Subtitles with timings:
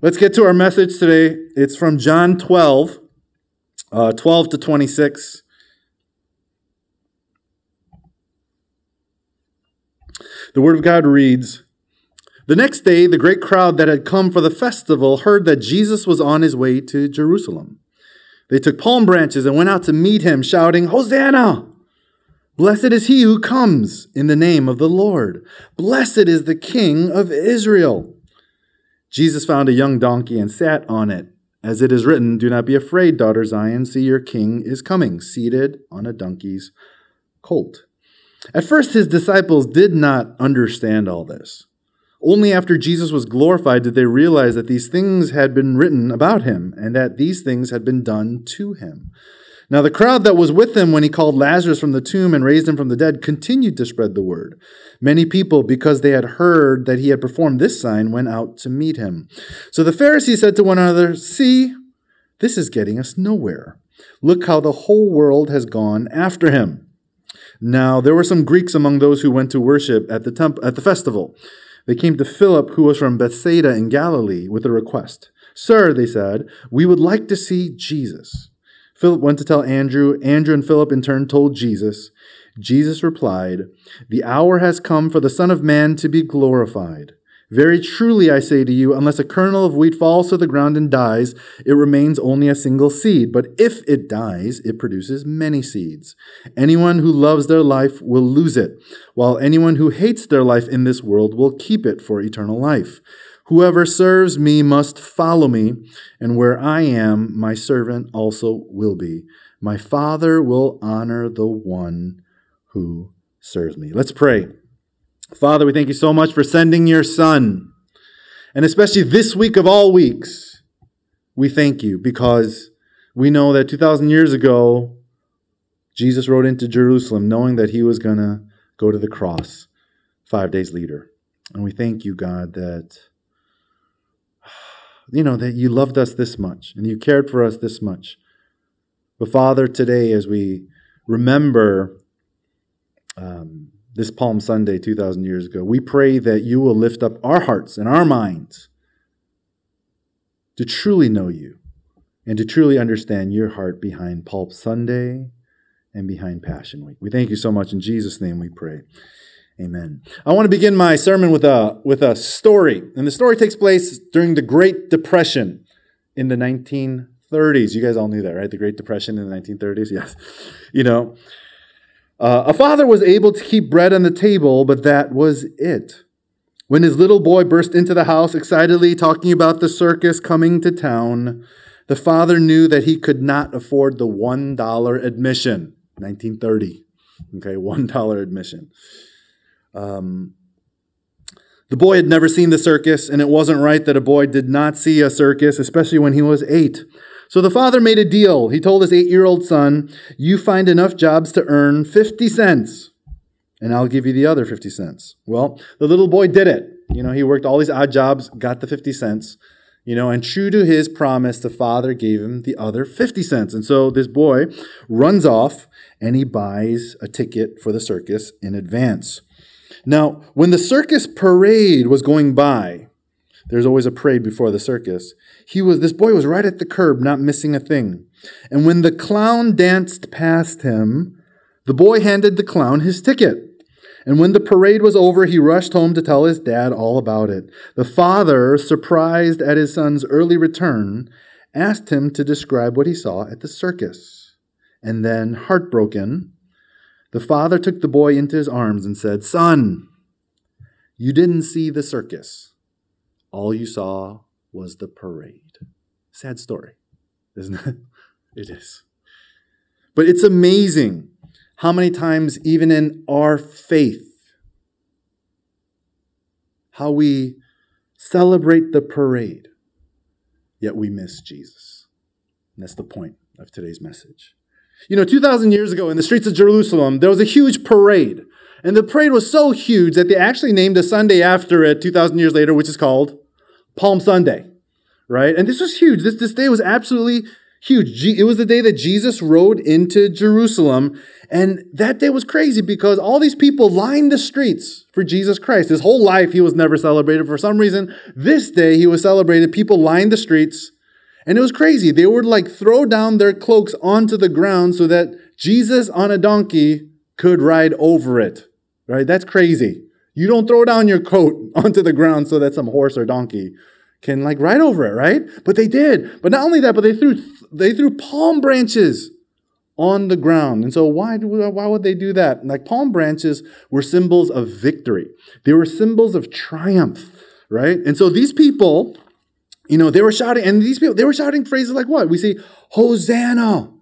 [0.00, 1.36] Let's get to our message today.
[1.56, 3.00] It's from John 12,
[3.90, 5.42] uh, 12 to 26.
[10.54, 11.64] The Word of God reads
[12.46, 16.06] The next day, the great crowd that had come for the festival heard that Jesus
[16.06, 17.80] was on his way to Jerusalem.
[18.50, 21.66] They took palm branches and went out to meet him, shouting, Hosanna!
[22.56, 25.44] Blessed is he who comes in the name of the Lord.
[25.76, 28.14] Blessed is the King of Israel.
[29.10, 31.28] Jesus found a young donkey and sat on it.
[31.62, 33.84] As it is written, Do not be afraid, daughter Zion.
[33.84, 36.72] See, your king is coming, seated on a donkey's
[37.42, 37.84] colt.
[38.54, 41.66] At first, his disciples did not understand all this.
[42.22, 46.42] Only after Jesus was glorified did they realize that these things had been written about
[46.42, 49.12] him and that these things had been done to him.
[49.70, 52.42] Now, the crowd that was with him when he called Lazarus from the tomb and
[52.42, 54.58] raised him from the dead continued to spread the word.
[54.98, 58.70] Many people, because they had heard that he had performed this sign, went out to
[58.70, 59.28] meet him.
[59.70, 61.74] So the Pharisees said to one another, See,
[62.40, 63.78] this is getting us nowhere.
[64.22, 66.88] Look how the whole world has gone after him.
[67.60, 70.76] Now, there were some Greeks among those who went to worship at the, temp- at
[70.76, 71.34] the festival.
[71.86, 75.30] They came to Philip, who was from Bethsaida in Galilee, with a request.
[75.54, 78.50] Sir, they said, we would like to see Jesus.
[78.98, 80.18] Philip went to tell Andrew.
[80.22, 82.10] Andrew and Philip in turn told Jesus.
[82.58, 83.60] Jesus replied,
[84.08, 87.12] The hour has come for the Son of Man to be glorified.
[87.50, 90.76] Very truly I say to you, unless a kernel of wheat falls to the ground
[90.76, 93.32] and dies, it remains only a single seed.
[93.32, 96.14] But if it dies, it produces many seeds.
[96.58, 98.82] Anyone who loves their life will lose it,
[99.14, 103.00] while anyone who hates their life in this world will keep it for eternal life.
[103.48, 105.72] Whoever serves me must follow me,
[106.20, 109.22] and where I am, my servant also will be.
[109.58, 112.20] My Father will honor the one
[112.72, 113.90] who serves me.
[113.90, 114.48] Let's pray.
[115.34, 117.72] Father, we thank you so much for sending your Son.
[118.54, 120.62] And especially this week of all weeks,
[121.34, 122.70] we thank you because
[123.14, 124.94] we know that 2,000 years ago,
[125.96, 128.42] Jesus rode into Jerusalem knowing that he was going to
[128.76, 129.68] go to the cross
[130.26, 131.12] five days later.
[131.54, 132.98] And we thank you, God, that
[135.10, 138.18] you know, that you loved us this much and you cared for us this much.
[139.18, 140.66] But Father, today, as we
[141.06, 141.98] remember
[143.16, 147.40] um, this Palm Sunday 2,000 years ago, we pray that you will lift up our
[147.40, 148.68] hearts and our minds
[150.56, 151.58] to truly know you
[152.26, 155.30] and to truly understand your heart behind Palm Sunday
[155.94, 156.98] and behind Passion Week.
[157.00, 157.72] We thank you so much.
[157.72, 158.82] In Jesus' name we pray.
[159.60, 160.02] Amen.
[160.24, 162.82] I want to begin my sermon with a, with a story.
[162.94, 165.64] And the story takes place during the Great Depression
[166.14, 167.74] in the 1930s.
[167.74, 168.50] You guys all knew that, right?
[168.50, 169.90] The Great Depression in the 1930s?
[169.90, 170.16] Yes.
[170.70, 171.16] You know,
[172.20, 176.04] uh, a father was able to keep bread on the table, but that was it.
[176.66, 180.70] When his little boy burst into the house excitedly talking about the circus coming to
[180.70, 181.46] town,
[181.86, 185.74] the father knew that he could not afford the $1 admission.
[185.96, 186.84] 1930.
[187.36, 188.70] Okay, $1 admission.
[189.78, 190.34] Um,
[191.70, 194.48] the boy had never seen the circus, and it wasn't right that a boy did
[194.48, 196.80] not see a circus, especially when he was eight.
[197.28, 198.48] So the father made a deal.
[198.48, 202.90] He told his eight year old son, You find enough jobs to earn 50 cents,
[203.60, 205.16] and I'll give you the other 50 cents.
[205.26, 206.64] Well, the little boy did it.
[206.90, 209.36] You know, he worked all these odd jobs, got the 50 cents,
[209.84, 213.54] you know, and true to his promise, the father gave him the other 50 cents.
[213.54, 214.46] And so this boy
[214.88, 215.66] runs off
[216.00, 219.20] and he buys a ticket for the circus in advance.
[219.86, 222.88] Now, when the circus parade was going by,
[223.48, 225.14] there's always a parade before the circus.
[225.46, 228.06] He was this boy was right at the curb, not missing a thing.
[228.50, 231.22] And when the clown danced past him,
[231.66, 233.44] the boy handed the clown his ticket.
[234.06, 237.28] And when the parade was over, he rushed home to tell his dad all about
[237.28, 237.50] it.
[237.74, 241.10] The father, surprised at his son's early return,
[241.54, 244.36] asked him to describe what he saw at the circus.
[244.82, 246.32] And then, heartbroken,
[247.10, 249.88] the father took the boy into his arms and said, Son,
[250.96, 252.52] you didn't see the circus.
[253.30, 254.20] All you saw
[254.52, 255.58] was the parade.
[256.12, 256.74] Sad story,
[257.36, 257.76] isn't it?
[258.36, 258.84] It is.
[259.96, 261.08] But it's amazing
[261.56, 264.30] how many times, even in our faith,
[266.72, 267.34] how we
[267.96, 269.48] celebrate the parade,
[270.60, 271.88] yet we miss Jesus.
[272.54, 274.36] And that's the point of today's message.
[274.88, 278.22] You know, 2,000 years ago in the streets of Jerusalem, there was a huge parade.
[278.64, 282.18] And the parade was so huge that they actually named a Sunday after it 2,000
[282.18, 283.18] years later, which is called
[283.76, 284.46] Palm Sunday,
[285.08, 285.36] right?
[285.36, 286.02] And this was huge.
[286.02, 287.22] This, this day was absolutely
[287.60, 288.04] Huge.
[288.06, 291.00] It was the day that Jesus rode into Jerusalem.
[291.28, 295.68] And that day was crazy because all these people lined the streets for Jesus Christ.
[295.68, 297.26] His whole life, he was never celebrated.
[297.26, 299.50] For some reason, this day he was celebrated.
[299.52, 300.70] People lined the streets.
[301.26, 301.90] And it was crazy.
[301.90, 306.18] They would like throw down their cloaks onto the ground so that Jesus on a
[306.18, 308.44] donkey could ride over it.
[308.86, 309.06] Right?
[309.06, 309.84] That's crazy.
[310.14, 313.54] You don't throw down your coat onto the ground so that some horse or donkey
[314.02, 315.22] can like ride over it, right?
[315.44, 316.22] But they did.
[316.22, 317.22] But not only that, but they threw
[317.52, 319.10] they threw palm branches
[319.76, 320.64] on the ground.
[320.64, 322.46] And so why why would they do that?
[322.46, 325.06] Like palm branches were symbols of victory.
[325.44, 327.78] They were symbols of triumph, right?
[327.78, 328.96] And so these people,
[329.68, 332.08] you know, they were shouting and these people they were shouting phrases like what?
[332.08, 332.38] We see
[332.70, 333.72] Hosanna.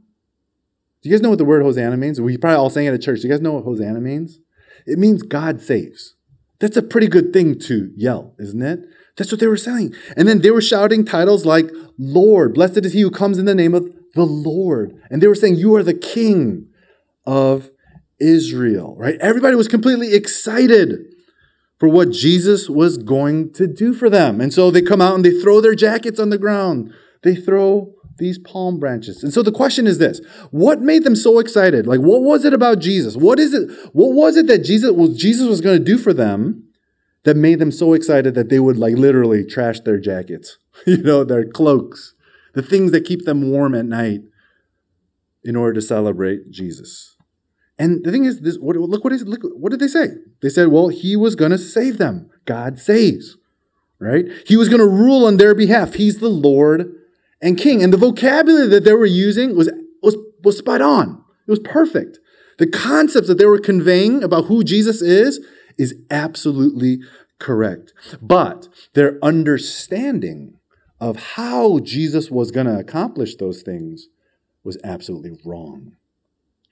[1.02, 2.20] Do you guys know what the word Hosanna means?
[2.20, 3.20] We probably all sang it at church.
[3.20, 4.40] Do you guys know what Hosanna means?
[4.86, 6.14] It means God saves.
[6.58, 8.80] That's a pretty good thing to yell, isn't it?
[9.16, 9.94] That's what they were saying.
[10.16, 13.54] And then they were shouting titles like Lord, blessed is he who comes in the
[13.54, 15.00] name of the Lord.
[15.10, 16.68] And they were saying, You are the King
[17.24, 17.70] of
[18.18, 19.16] Israel, right?
[19.20, 21.15] Everybody was completely excited
[21.78, 24.40] for what Jesus was going to do for them.
[24.40, 26.92] And so they come out and they throw their jackets on the ground.
[27.22, 29.22] They throw these palm branches.
[29.22, 30.20] And so the question is this
[30.50, 31.86] what made them so excited?
[31.86, 33.16] Like, what was it about Jesus?
[33.16, 33.70] What is it?
[33.92, 36.64] What was it that Jesus was, Jesus was going to do for them
[37.24, 41.24] that made them so excited that they would like literally trash their jackets, you know,
[41.24, 42.14] their cloaks,
[42.54, 44.20] the things that keep them warm at night
[45.44, 47.15] in order to celebrate Jesus.
[47.78, 50.08] And the thing is, this what, look what is look what did they say?
[50.40, 52.30] They said, well, he was going to save them.
[52.44, 53.36] God saves,
[53.98, 54.24] right?
[54.46, 55.94] He was going to rule on their behalf.
[55.94, 56.94] He's the Lord
[57.42, 57.82] and King.
[57.82, 59.70] And the vocabulary that they were using was
[60.02, 61.22] was was spot on.
[61.46, 62.18] It was perfect.
[62.58, 65.44] The concepts that they were conveying about who Jesus is
[65.76, 67.00] is absolutely
[67.38, 67.92] correct.
[68.22, 70.58] But their understanding
[70.98, 74.08] of how Jesus was going to accomplish those things
[74.64, 75.96] was absolutely wrong.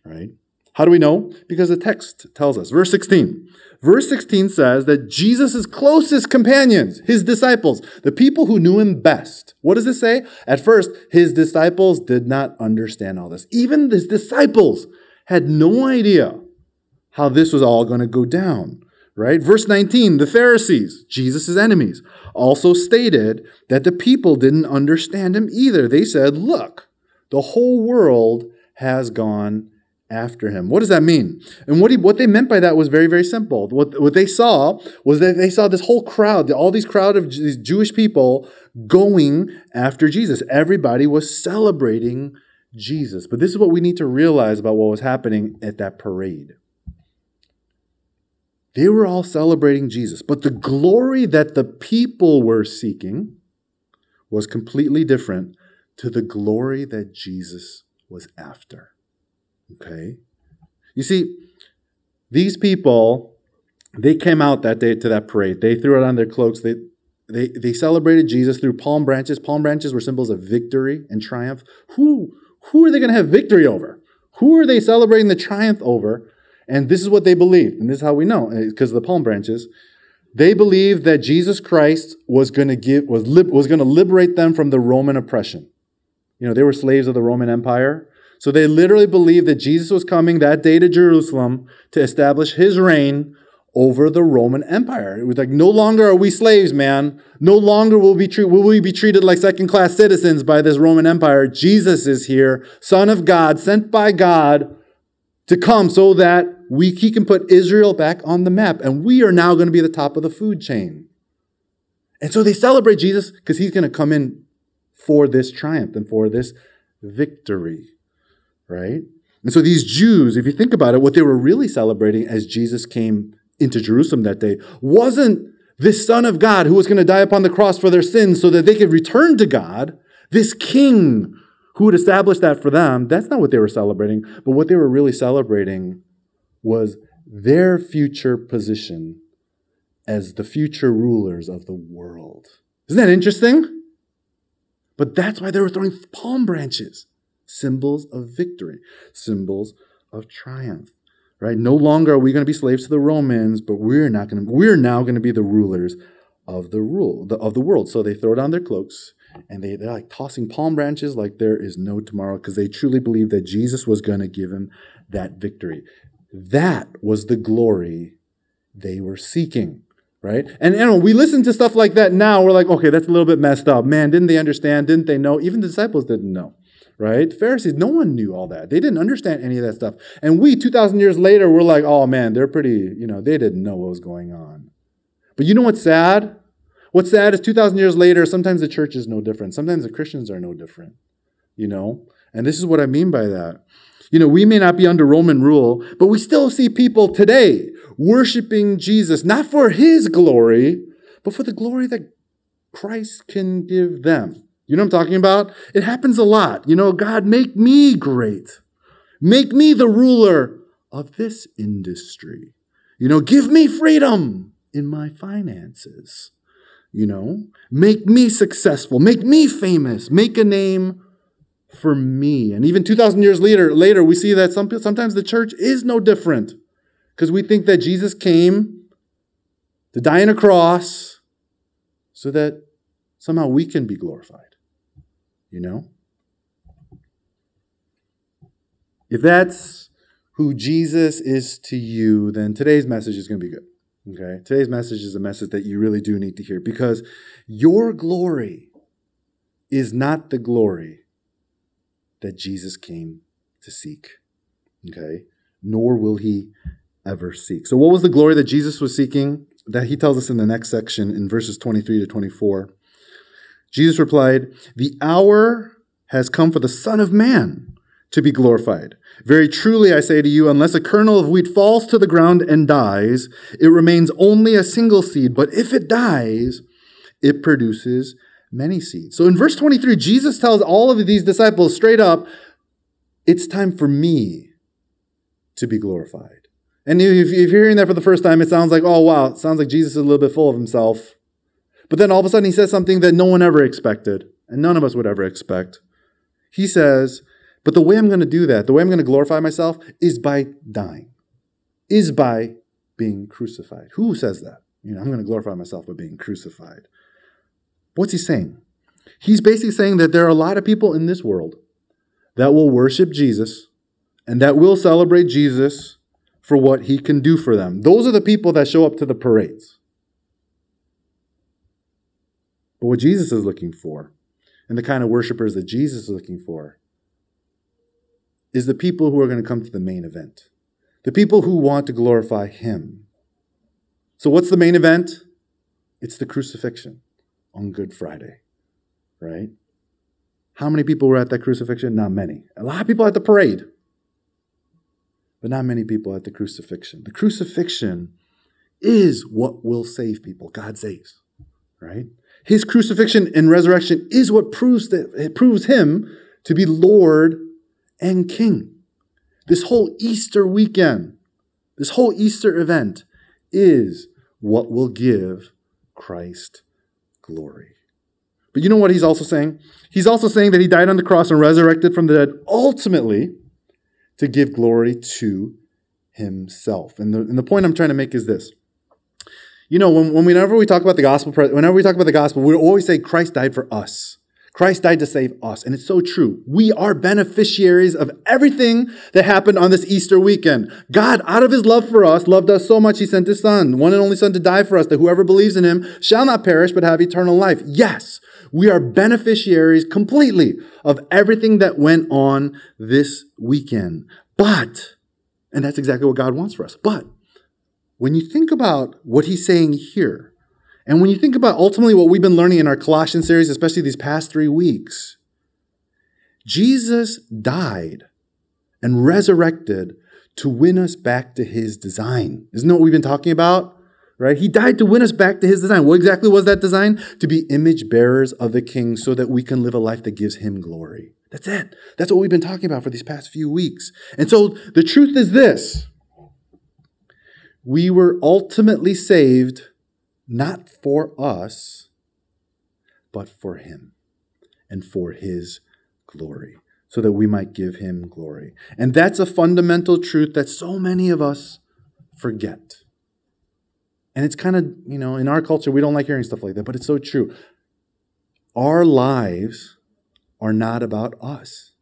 [0.05, 0.31] Right?
[0.75, 1.33] How do we know?
[1.49, 2.71] Because the text tells us.
[2.71, 3.49] Verse 16.
[3.81, 9.55] Verse 16 says that Jesus' closest companions, his disciples, the people who knew him best.
[9.61, 10.23] What does it say?
[10.47, 13.47] At first, his disciples did not understand all this.
[13.53, 14.87] Even his disciples
[15.27, 16.41] had no idea
[17.13, 18.81] how this was all going to go down
[19.17, 19.43] right?
[19.43, 22.03] Verse 19, the Pharisees, Jesus' enemies,
[22.35, 25.89] also stated that the people didn't understand him either.
[25.89, 26.89] They said, Look,
[27.31, 28.45] the whole world
[28.77, 29.71] has gone
[30.11, 30.69] after him.
[30.69, 31.41] What does that mean?
[31.67, 33.69] And what, he, what they meant by that was very, very simple.
[33.69, 37.31] What, what they saw was that they saw this whole crowd, all these crowd of
[37.31, 38.49] these Jewish people
[38.87, 40.43] going after Jesus.
[40.51, 42.35] Everybody was celebrating
[42.75, 43.27] Jesus.
[43.27, 46.53] But this is what we need to realize about what was happening at that parade.
[48.75, 53.37] They were all celebrating Jesus, but the glory that the people were seeking
[54.31, 55.57] was completely different
[55.99, 58.94] to the glory that Jesus was after.
[59.73, 60.17] Okay?
[60.95, 61.37] You see,
[62.31, 63.37] these people,
[63.99, 65.61] they came out that day to that parade.
[65.61, 66.61] They threw it on their cloaks.
[66.61, 66.75] They,
[67.29, 69.39] they, they celebrated Jesus through palm branches.
[69.39, 71.63] Palm branches were symbols of victory and triumph.
[71.97, 72.37] Who,
[72.71, 74.01] who are they going to have victory over?
[74.39, 76.31] Who are they celebrating the triumph over?
[76.69, 78.95] And this is what they believed, and this is how we know, eh, because of
[78.95, 79.69] the palm branches.
[80.35, 84.35] They believed that Jesus Christ was going to give was li- was going to liberate
[84.35, 85.69] them from the Roman oppression.
[86.39, 88.09] You know, they were slaves of the Roman Empire.
[88.39, 92.79] So they literally believed that Jesus was coming that day to Jerusalem to establish his
[92.79, 93.35] reign
[93.75, 95.19] over the Roman Empire.
[95.19, 97.21] It was like, no longer are we slaves, man.
[97.41, 100.79] No longer will, be tre- will we be treated like second class citizens by this
[100.79, 101.49] Roman Empire.
[101.49, 104.77] Jesus is here, Son of God, sent by God
[105.47, 108.81] to come so that we, he can put Israel back on the map.
[108.81, 111.09] And we are now going to be the top of the food chain.
[112.23, 114.45] And so they celebrate Jesus because he's going to come in
[114.95, 116.53] for this triumph and for this
[117.03, 117.91] victory,
[118.69, 119.03] right?
[119.43, 122.47] And so these Jews, if you think about it, what they were really celebrating as
[122.47, 127.05] Jesus came into Jerusalem that day wasn't this Son of God who was going to
[127.05, 129.99] die upon the cross for their sins so that they could return to God,
[130.31, 131.35] this King
[131.77, 133.09] who would establish that for them.
[133.09, 136.03] That's not what they were celebrating, but what they were really celebrating
[136.63, 139.21] was their future position
[140.07, 142.47] as the future rulers of the world.
[142.89, 143.83] Isn't that interesting?
[144.97, 147.07] But that's why they were throwing palm branches,
[147.47, 148.79] symbols of victory,
[149.13, 149.75] symbols
[150.13, 150.91] of triumph.
[151.41, 151.59] Right?
[151.59, 154.47] No longer are we going to be slaves to the Romans, but we're not going
[154.47, 155.97] to we're now going to be the rulers
[156.47, 157.89] of the rule the, of the world.
[157.89, 159.13] So they throw down their cloaks
[159.49, 163.01] and they, they're like tossing palm branches like there is no tomorrow because they truly
[163.01, 164.71] believe that Jesus was going to give him
[165.09, 165.83] that victory.
[166.33, 168.15] That was the glory
[168.75, 169.83] they were seeking,
[170.23, 170.47] right?
[170.61, 172.43] And you know, we listen to stuff like that now.
[172.43, 173.85] We're like, okay, that's a little bit messed up.
[173.85, 174.87] Man, didn't they understand?
[174.87, 175.41] Didn't they know?
[175.41, 176.55] Even the disciples didn't know,
[176.99, 177.33] right?
[177.33, 178.71] Pharisees, no one knew all that.
[178.71, 179.95] They didn't understand any of that stuff.
[180.23, 183.63] And we, 2,000 years later, we're like, oh man, they're pretty, you know, they didn't
[183.63, 184.71] know what was going on.
[185.37, 186.37] But you know what's sad?
[186.93, 189.55] What's sad is 2,000 years later, sometimes the church is no different.
[189.55, 190.95] Sometimes the Christians are no different,
[191.57, 192.07] you know?
[192.33, 193.65] And this is what I mean by that.
[194.13, 197.71] You know, we may not be under Roman rule, but we still see people today
[197.97, 200.85] worshiping Jesus, not for his glory,
[201.25, 202.13] but for the glory that
[202.73, 204.44] Christ can give them.
[204.67, 205.53] You know what I'm talking about?
[205.75, 206.69] It happens a lot.
[206.69, 208.61] You know, God, make me great.
[209.21, 210.59] Make me the ruler
[210.91, 212.55] of this industry.
[212.99, 216.31] You know, give me freedom in my finances.
[216.93, 221.03] You know, make me successful, make me famous, make a name
[221.75, 222.53] for me.
[222.53, 225.99] And even 2,000 years later, later we see that some, sometimes the church is no
[225.99, 226.53] different
[227.11, 228.85] because we think that Jesus came
[229.93, 231.21] to die on a cross
[232.13, 232.63] so that
[233.19, 234.54] somehow we can be glorified.
[235.55, 235.85] You know?
[239.09, 239.89] If that's
[240.33, 243.63] who Jesus is to you, then today's message is going to be good.
[244.11, 244.43] Okay?
[244.45, 247.07] Today's message is a message that you really do need to hear because
[247.47, 248.71] your glory
[249.71, 251.03] is not the glory
[252.21, 253.21] that Jesus came
[253.63, 254.09] to seek.
[254.91, 255.23] Okay?
[255.63, 256.51] Nor will he
[257.07, 257.69] ever seek.
[257.69, 259.47] So, what was the glory that Jesus was seeking?
[259.69, 262.75] That he tells us in the next section in verses 23 to 24.
[263.75, 265.73] Jesus replied, The hour
[266.07, 267.77] has come for the Son of Man
[268.13, 268.95] to be glorified.
[269.25, 272.43] Very truly, I say to you, unless a kernel of wheat falls to the ground
[272.43, 273.29] and dies,
[273.61, 275.35] it remains only a single seed.
[275.35, 276.61] But if it dies,
[277.21, 278.15] it produces
[278.53, 279.17] many seeds.
[279.17, 282.27] So in verse 23, Jesus tells all of these disciples straight up,
[283.27, 284.51] it's time for me
[285.57, 286.49] to be glorified.
[286.87, 289.39] And if you're hearing that for the first time, it sounds like, oh, wow, it
[289.39, 291.15] sounds like Jesus is a little bit full of himself.
[291.89, 294.63] But then all of a sudden, he says something that no one ever expected, and
[294.63, 295.81] none of us would ever expect.
[296.51, 297.23] He says,
[297.65, 299.79] but the way I'm going to do that, the way I'm going to glorify myself,
[300.01, 301.11] is by dying,
[301.89, 302.55] is by
[302.97, 303.89] being crucified.
[303.95, 304.59] Who says that?
[304.83, 306.89] You know, I'm going to glorify myself by being crucified.
[307.95, 308.59] What's he saying?
[309.19, 311.57] He's basically saying that there are a lot of people in this world
[312.37, 313.69] that will worship Jesus
[314.27, 315.97] and that will celebrate Jesus
[316.41, 317.83] for what he can do for them.
[317.83, 319.79] Those are the people that show up to the parades.
[322.85, 324.13] But what Jesus is looking for,
[324.69, 326.79] and the kind of worshipers that Jesus is looking for,
[328.53, 330.51] is the people who are going to come to the main event,
[331.03, 333.07] the people who want to glorify him.
[334.19, 335.13] So, what's the main event?
[336.03, 337.01] It's the crucifixion
[337.55, 338.41] on Good Friday,
[339.19, 339.49] right?
[340.57, 341.95] How many people were at that crucifixion?
[341.95, 342.43] Not many.
[342.55, 343.65] A lot of people at the parade,
[345.41, 347.05] but not many people at the crucifixion.
[347.05, 348.13] The crucifixion
[348.83, 350.51] is what will save people.
[350.51, 351.23] God saves,
[351.81, 352.09] right?
[352.45, 356.11] His crucifixion and resurrection is what proves that it proves him
[356.45, 357.41] to be Lord
[358.01, 358.71] and King.
[359.47, 361.17] This whole Easter weekend,
[361.77, 363.05] this whole Easter event
[363.51, 364.09] is
[364.41, 365.53] what will give
[365.95, 366.63] Christ
[367.23, 367.75] glory.
[368.53, 369.59] But you know what he's also saying?
[369.91, 373.35] He's also saying that he died on the cross and resurrected from the dead ultimately
[374.19, 375.55] to give glory to
[376.13, 376.99] himself.
[376.99, 378.53] And the, and the point I'm trying to make is this.
[379.69, 382.13] You know, when, when whenever we talk about the gospel, whenever we talk about the
[382.13, 384.19] gospel, we always say Christ died for us.
[384.55, 385.65] Christ died to save us.
[385.65, 386.41] And it's so true.
[386.47, 390.71] We are beneficiaries of everything that happened on this Easter weekend.
[390.93, 393.79] God, out of his love for us, loved us so much, he sent his son,
[393.79, 396.45] one and only son to die for us, that whoever believes in him shall not
[396.45, 397.63] perish, but have eternal life.
[397.67, 398.21] Yes,
[398.53, 400.55] we are beneficiaries completely
[400.85, 404.05] of everything that went on this weekend.
[404.37, 404.95] But,
[405.53, 406.77] and that's exactly what God wants for us.
[406.81, 407.07] But
[407.99, 410.33] when you think about what he's saying here,
[410.87, 413.83] and when you think about ultimately what we've been learning in our Colossians series, especially
[413.83, 415.17] these past three weeks,
[416.47, 418.05] Jesus died
[418.83, 419.95] and resurrected
[420.37, 422.49] to win us back to his design.
[422.53, 423.77] Isn't that what we've been talking about?
[424.19, 424.39] Right?
[424.39, 425.87] He died to win us back to his design.
[425.87, 427.03] What exactly was that design?
[427.21, 430.13] To be image bearers of the king so that we can live a life that
[430.13, 431.15] gives him glory.
[431.31, 431.75] That's it.
[431.99, 433.91] That's what we've been talking about for these past few weeks.
[434.17, 435.87] And so the truth is this
[437.65, 439.63] we were ultimately saved
[440.29, 441.89] not for us,
[443.13, 443.93] but for Him
[444.71, 445.61] and for His
[446.07, 448.55] glory, so that we might give Him glory.
[448.79, 451.61] And that's a fundamental truth that so many of us
[452.17, 452.77] forget.
[454.15, 456.55] And it's kind of, you know, in our culture, we don't like hearing stuff like
[456.55, 457.35] that, but it's so true.
[458.55, 459.77] Our lives
[460.41, 461.73] are not about us.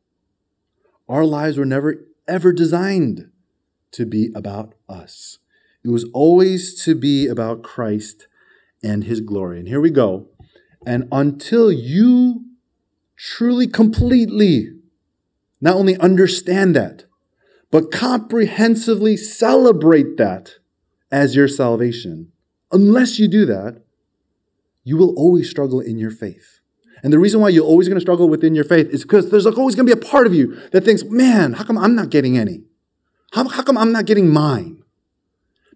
[1.09, 3.31] Our lives were never, ever designed
[3.93, 5.39] to be about us.
[5.85, 8.29] It was always to be about Christ
[8.83, 9.59] and his glory.
[9.59, 10.29] And here we go.
[10.87, 12.45] And until you
[13.17, 14.69] truly, completely
[15.61, 17.05] not only understand that,
[17.71, 20.57] but comprehensively celebrate that
[21.11, 22.33] as your salvation.
[22.73, 23.83] Unless you do that,
[24.85, 26.61] you will always struggle in your faith.
[27.03, 29.47] And the reason why you're always going to struggle within your faith is because there's
[29.47, 32.11] always going to be a part of you that thinks, man, how come I'm not
[32.11, 32.65] getting any?
[33.33, 34.82] How, how come I'm not getting mine?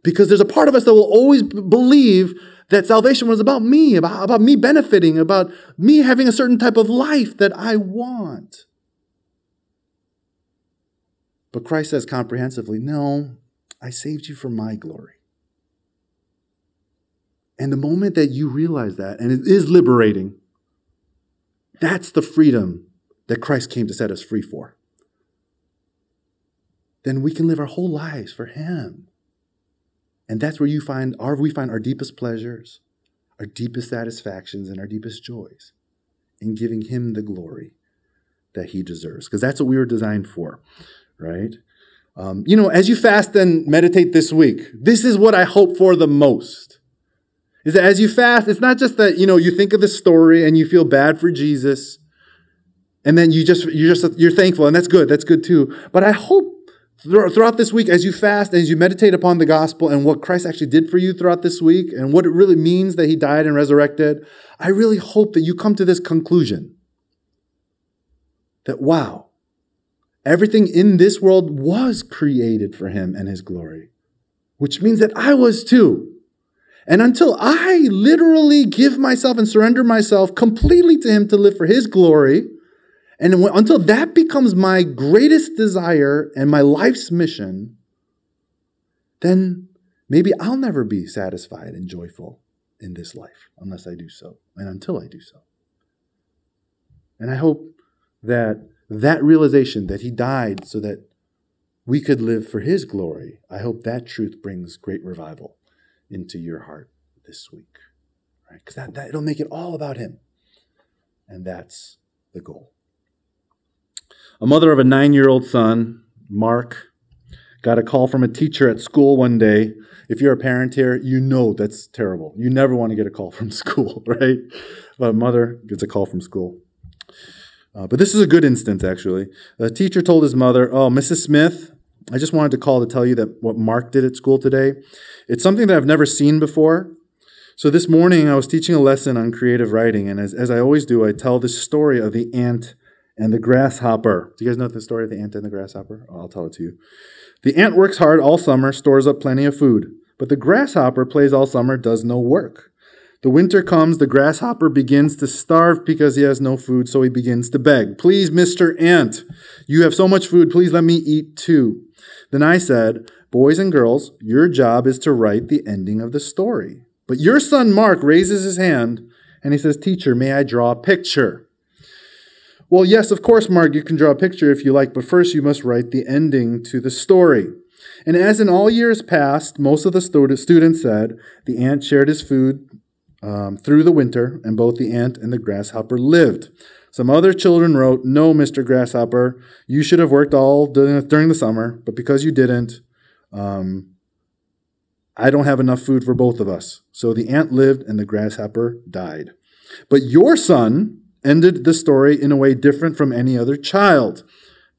[0.06, 3.96] Because there's a part of us that will always believe that salvation was about me,
[3.96, 8.66] about, about me benefiting, about me having a certain type of life that I want.
[11.50, 13.36] But Christ says comprehensively, no,
[13.82, 15.14] I saved you for my glory.
[17.58, 20.36] And the moment that you realize that, and it is liberating,
[21.80, 22.86] that's the freedom
[23.26, 24.76] that Christ came to set us free for.
[27.02, 29.08] Then we can live our whole lives for Him.
[30.28, 32.80] And that's where you find our we find our deepest pleasures,
[33.38, 35.72] our deepest satisfactions, and our deepest joys
[36.40, 37.72] in giving Him the glory
[38.54, 39.26] that He deserves.
[39.26, 40.60] Because that's what we were designed for,
[41.18, 41.54] right?
[42.16, 45.76] Um, you know, as you fast and meditate this week, this is what I hope
[45.76, 46.78] for the most
[47.66, 49.88] is that as you fast, it's not just that, you know, you think of the
[49.88, 51.98] story and you feel bad for Jesus
[53.04, 55.08] and then you just, you're just, you're thankful and that's good.
[55.08, 55.76] That's good too.
[55.90, 56.55] But I hope
[57.06, 60.22] throughout this week, as you fast, and as you meditate upon the gospel and what
[60.22, 63.16] Christ actually did for you throughout this week and what it really means that he
[63.16, 64.26] died and resurrected,
[64.58, 66.76] I really hope that you come to this conclusion
[68.66, 69.26] that, wow,
[70.24, 73.90] everything in this world was created for him and his glory,
[74.58, 76.16] which means that I was too.
[76.86, 81.66] And until I literally give myself and surrender myself completely to Him to live for
[81.66, 82.46] His glory,
[83.18, 87.78] and until that becomes my greatest desire and my life's mission,
[89.20, 89.68] then
[90.08, 92.40] maybe I'll never be satisfied and joyful
[92.78, 95.42] in this life unless I do so, and until I do so.
[97.18, 97.62] And I hope
[98.22, 101.08] that that realization that He died so that
[101.86, 105.56] we could live for His glory, I hope that truth brings great revival
[106.10, 106.90] into your heart
[107.26, 107.78] this week.
[108.50, 108.60] Right?
[108.64, 110.18] Because that, that it'll make it all about him.
[111.28, 111.98] And that's
[112.32, 112.72] the goal.
[114.40, 116.88] A mother of a nine-year-old son, Mark,
[117.62, 119.72] got a call from a teacher at school one day.
[120.10, 122.34] If you're a parent here, you know that's terrible.
[122.36, 124.38] You never want to get a call from school, right?
[124.98, 126.58] But a mother gets a call from school.
[127.74, 129.26] Uh, but this is a good instance, actually.
[129.58, 131.22] The teacher told his mother, Oh, Mrs.
[131.22, 131.70] Smith,
[132.12, 134.74] I just wanted to call to tell you that what Mark did at school today,
[135.28, 136.92] it's something that I've never seen before.
[137.56, 140.58] So this morning I was teaching a lesson on creative writing, and as, as I
[140.58, 142.74] always do, I tell the story of the ant
[143.16, 144.34] and the grasshopper.
[144.36, 146.06] Do you guys know the story of the ant and the grasshopper?
[146.10, 146.78] Oh, I'll tell it to you.
[147.42, 149.86] The ant works hard all summer, stores up plenty of food,
[150.18, 152.70] but the grasshopper plays all summer, does no work.
[153.22, 157.08] The winter comes, the grasshopper begins to starve because he has no food, so he
[157.08, 157.98] begins to beg.
[157.98, 158.80] Please, Mr.
[158.80, 159.22] Ant,
[159.66, 161.82] you have so much food, please let me eat too.
[162.30, 166.20] Then I said, Boys and girls, your job is to write the ending of the
[166.20, 166.82] story.
[167.06, 169.00] But your son Mark raises his hand
[169.42, 171.45] and he says, Teacher, may I draw a picture?
[172.68, 175.34] Well, yes, of course, Mark, you can draw a picture if you like, but first
[175.34, 177.46] you must write the ending to the story.
[178.04, 182.22] And as in all years past, most of the students said, the ant shared his
[182.22, 182.68] food
[183.22, 186.48] um, through the winter, and both the ant and the grasshopper lived.
[186.90, 188.64] Some other children wrote, No, Mr.
[188.64, 192.80] Grasshopper, you should have worked all during the summer, but because you didn't,
[193.32, 193.90] um,
[195.16, 196.82] I don't have enough food for both of us.
[196.92, 199.30] So the ant lived and the grasshopper died.
[199.88, 204.24] But your son ended the story in a way different from any other child